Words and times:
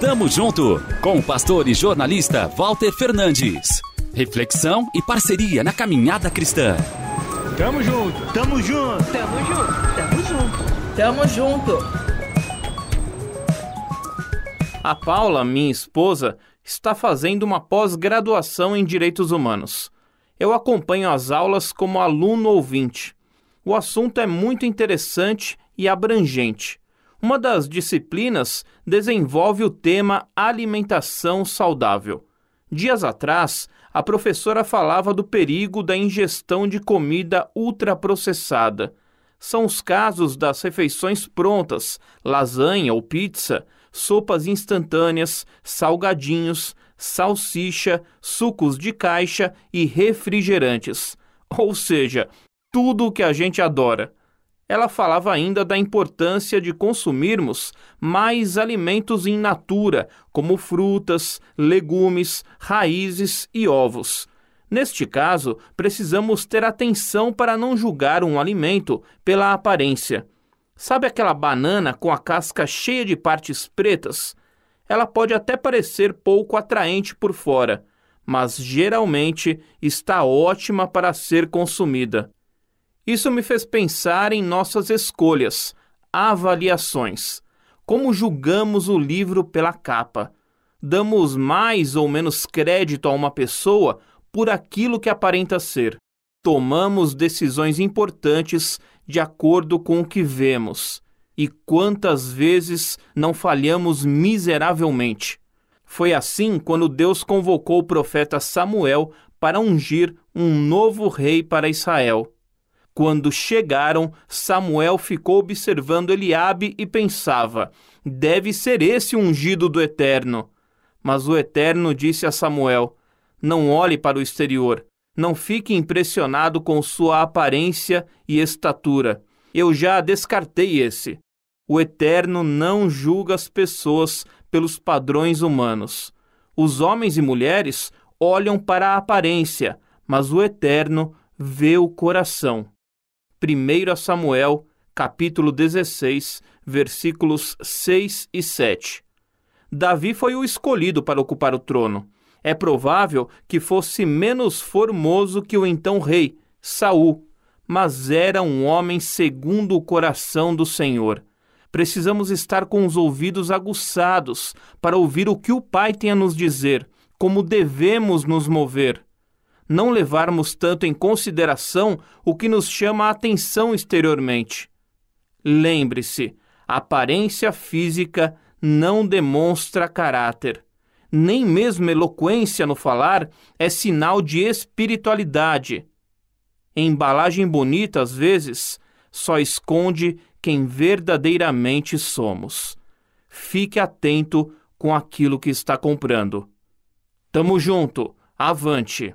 Tamo 0.00 0.28
junto 0.28 0.82
com 1.00 1.18
o 1.18 1.22
pastor 1.22 1.68
e 1.68 1.74
jornalista 1.74 2.48
Walter 2.48 2.92
Fernandes. 2.92 3.80
Reflexão 4.12 4.86
e 4.94 5.00
parceria 5.00 5.64
na 5.64 5.72
caminhada 5.72 6.28
cristã. 6.28 6.76
Tamo 7.56 7.82
junto, 7.82 8.32
tamo 8.32 8.60
junto, 8.60 9.04
tamo 9.12 9.38
junto, 9.46 9.94
tamo 9.96 10.22
junto, 10.22 10.96
tamo 10.96 11.28
junto. 11.28 11.78
A 14.84 14.94
Paula, 14.94 15.44
minha 15.44 15.70
esposa, 15.70 16.36
está 16.62 16.94
fazendo 16.94 17.44
uma 17.44 17.60
pós-graduação 17.60 18.76
em 18.76 18.84
Direitos 18.84 19.30
Humanos. 19.30 19.90
Eu 20.38 20.52
acompanho 20.52 21.08
as 21.08 21.30
aulas 21.30 21.72
como 21.72 22.00
aluno 22.00 22.48
ouvinte. 22.50 23.14
O 23.64 23.74
assunto 23.74 24.20
é 24.20 24.26
muito 24.26 24.66
interessante 24.66 25.56
e 25.78 25.88
abrangente. 25.88 26.81
Uma 27.24 27.38
das 27.38 27.68
disciplinas 27.68 28.64
desenvolve 28.84 29.62
o 29.62 29.70
tema 29.70 30.26
alimentação 30.34 31.44
saudável. 31.44 32.26
Dias 32.68 33.04
atrás, 33.04 33.68
a 33.94 34.02
professora 34.02 34.64
falava 34.64 35.14
do 35.14 35.22
perigo 35.22 35.84
da 35.84 35.96
ingestão 35.96 36.66
de 36.66 36.80
comida 36.80 37.48
ultraprocessada. 37.54 38.92
São 39.38 39.64
os 39.64 39.80
casos 39.80 40.36
das 40.36 40.60
refeições 40.62 41.24
prontas, 41.28 42.00
lasanha 42.24 42.92
ou 42.92 43.00
pizza, 43.00 43.64
sopas 43.92 44.48
instantâneas, 44.48 45.46
salgadinhos, 45.62 46.74
salsicha, 46.96 48.02
sucos 48.20 48.76
de 48.76 48.92
caixa 48.92 49.54
e 49.72 49.84
refrigerantes. 49.84 51.16
Ou 51.56 51.72
seja, 51.72 52.28
tudo 52.72 53.06
o 53.06 53.12
que 53.12 53.22
a 53.22 53.32
gente 53.32 53.62
adora. 53.62 54.12
Ela 54.72 54.88
falava 54.88 55.30
ainda 55.30 55.66
da 55.66 55.76
importância 55.76 56.58
de 56.58 56.72
consumirmos 56.72 57.74
mais 58.00 58.56
alimentos 58.56 59.26
in 59.26 59.36
natura, 59.36 60.08
como 60.32 60.56
frutas, 60.56 61.42
legumes, 61.58 62.42
raízes 62.58 63.50
e 63.52 63.68
ovos. 63.68 64.26
Neste 64.70 65.04
caso, 65.04 65.58
precisamos 65.76 66.46
ter 66.46 66.64
atenção 66.64 67.30
para 67.30 67.54
não 67.54 67.76
julgar 67.76 68.24
um 68.24 68.40
alimento 68.40 69.02
pela 69.22 69.52
aparência. 69.52 70.26
Sabe 70.74 71.06
aquela 71.06 71.34
banana 71.34 71.92
com 71.92 72.10
a 72.10 72.16
casca 72.16 72.66
cheia 72.66 73.04
de 73.04 73.14
partes 73.14 73.68
pretas? 73.68 74.34
Ela 74.88 75.04
pode 75.04 75.34
até 75.34 75.54
parecer 75.54 76.14
pouco 76.14 76.56
atraente 76.56 77.14
por 77.14 77.34
fora, 77.34 77.84
mas 78.24 78.56
geralmente 78.56 79.60
está 79.82 80.24
ótima 80.24 80.88
para 80.88 81.12
ser 81.12 81.50
consumida. 81.50 82.30
Isso 83.06 83.30
me 83.32 83.42
fez 83.42 83.64
pensar 83.64 84.32
em 84.32 84.40
nossas 84.40 84.88
escolhas, 84.88 85.74
avaliações. 86.12 87.42
Como 87.84 88.12
julgamos 88.12 88.88
o 88.88 88.96
livro 88.96 89.42
pela 89.42 89.72
capa? 89.72 90.32
Damos 90.80 91.36
mais 91.36 91.96
ou 91.96 92.06
menos 92.06 92.46
crédito 92.46 93.08
a 93.08 93.12
uma 93.12 93.30
pessoa 93.30 93.98
por 94.30 94.48
aquilo 94.48 95.00
que 95.00 95.08
aparenta 95.08 95.58
ser. 95.58 95.96
Tomamos 96.44 97.12
decisões 97.12 97.80
importantes 97.80 98.78
de 99.06 99.18
acordo 99.18 99.80
com 99.80 100.00
o 100.00 100.04
que 100.04 100.22
vemos. 100.22 101.02
E 101.36 101.48
quantas 101.48 102.32
vezes 102.32 102.98
não 103.16 103.34
falhamos 103.34 104.04
miseravelmente? 104.04 105.40
Foi 105.84 106.14
assim 106.14 106.58
quando 106.58 106.88
Deus 106.88 107.24
convocou 107.24 107.80
o 107.80 107.84
profeta 107.84 108.38
Samuel 108.38 109.12
para 109.40 109.58
ungir 109.58 110.14
um 110.32 110.54
novo 110.54 111.08
rei 111.08 111.42
para 111.42 111.68
Israel. 111.68 112.32
Quando 112.94 113.32
chegaram, 113.32 114.12
Samuel 114.28 114.98
ficou 114.98 115.38
observando 115.38 116.10
Eliabe 116.10 116.74
e 116.76 116.86
pensava: 116.86 117.70
deve 118.04 118.52
ser 118.52 118.82
esse 118.82 119.16
ungido 119.16 119.68
do 119.68 119.80
Eterno. 119.80 120.50
Mas 121.02 121.26
o 121.28 121.36
Eterno 121.36 121.94
disse 121.94 122.26
a 122.26 122.32
Samuel: 122.32 122.96
Não 123.40 123.70
olhe 123.70 123.96
para 123.96 124.18
o 124.18 124.22
exterior, 124.22 124.84
não 125.16 125.34
fique 125.34 125.74
impressionado 125.74 126.60
com 126.60 126.80
sua 126.82 127.22
aparência 127.22 128.06
e 128.28 128.40
estatura. 128.40 129.22
Eu 129.54 129.72
já 129.72 130.00
descartei 130.00 130.80
esse. 130.80 131.18
O 131.68 131.80
Eterno 131.80 132.42
não 132.42 132.90
julga 132.90 133.34
as 133.34 133.48
pessoas 133.48 134.26
pelos 134.50 134.78
padrões 134.78 135.42
humanos. 135.42 136.12
Os 136.56 136.80
homens 136.80 137.16
e 137.16 137.22
mulheres 137.22 137.92
olham 138.20 138.58
para 138.58 138.88
a 138.88 138.96
aparência, 138.96 139.78
mas 140.06 140.32
o 140.32 140.42
Eterno 140.42 141.14
vê 141.38 141.78
o 141.78 141.88
coração. 141.88 142.66
1 143.44 143.96
Samuel, 143.96 144.64
capítulo 144.94 145.50
16, 145.50 146.40
versículos 146.64 147.56
6 147.60 148.28
e 148.32 148.40
7. 148.40 149.02
Davi 149.70 150.14
foi 150.14 150.36
o 150.36 150.44
escolhido 150.44 151.02
para 151.02 151.20
ocupar 151.20 151.52
o 151.52 151.58
trono. 151.58 152.08
É 152.44 152.54
provável 152.54 153.28
que 153.48 153.58
fosse 153.58 154.06
menos 154.06 154.60
formoso 154.60 155.42
que 155.42 155.58
o 155.58 155.66
então 155.66 155.98
rei, 155.98 156.38
Saul, 156.60 157.26
mas 157.66 158.10
era 158.10 158.42
um 158.42 158.64
homem 158.64 159.00
segundo 159.00 159.74
o 159.74 159.82
coração 159.82 160.54
do 160.54 160.64
Senhor. 160.64 161.24
Precisamos 161.72 162.30
estar 162.30 162.66
com 162.66 162.86
os 162.86 162.96
ouvidos 162.96 163.50
aguçados 163.50 164.54
para 164.80 164.96
ouvir 164.96 165.28
o 165.28 165.36
que 165.36 165.50
o 165.50 165.60
Pai 165.60 165.92
tem 165.92 166.12
a 166.12 166.14
nos 166.14 166.36
dizer, 166.36 166.88
como 167.18 167.42
devemos 167.42 168.24
nos 168.24 168.46
mover 168.46 169.04
não 169.68 169.90
levarmos 169.90 170.54
tanto 170.54 170.86
em 170.86 170.92
consideração 170.92 171.98
o 172.24 172.34
que 172.34 172.48
nos 172.48 172.68
chama 172.68 173.06
a 173.06 173.10
atenção 173.10 173.74
exteriormente. 173.74 174.70
Lembre-se, 175.44 176.36
aparência 176.66 177.52
física 177.52 178.36
não 178.60 179.06
demonstra 179.06 179.88
caráter. 179.88 180.64
Nem 181.10 181.44
mesmo 181.44 181.90
eloquência 181.90 182.66
no 182.66 182.74
falar 182.74 183.28
é 183.58 183.68
sinal 183.68 184.22
de 184.22 184.40
espiritualidade. 184.40 185.86
Embalagem 186.74 187.46
bonita, 187.46 188.00
às 188.00 188.14
vezes, 188.14 188.80
só 189.10 189.38
esconde 189.38 190.18
quem 190.40 190.64
verdadeiramente 190.64 191.98
somos. 191.98 192.78
Fique 193.28 193.78
atento 193.78 194.54
com 194.78 194.94
aquilo 194.94 195.38
que 195.38 195.50
está 195.50 195.76
comprando. 195.76 196.48
Tamo 197.30 197.58
junto, 197.60 198.14
avante! 198.38 199.14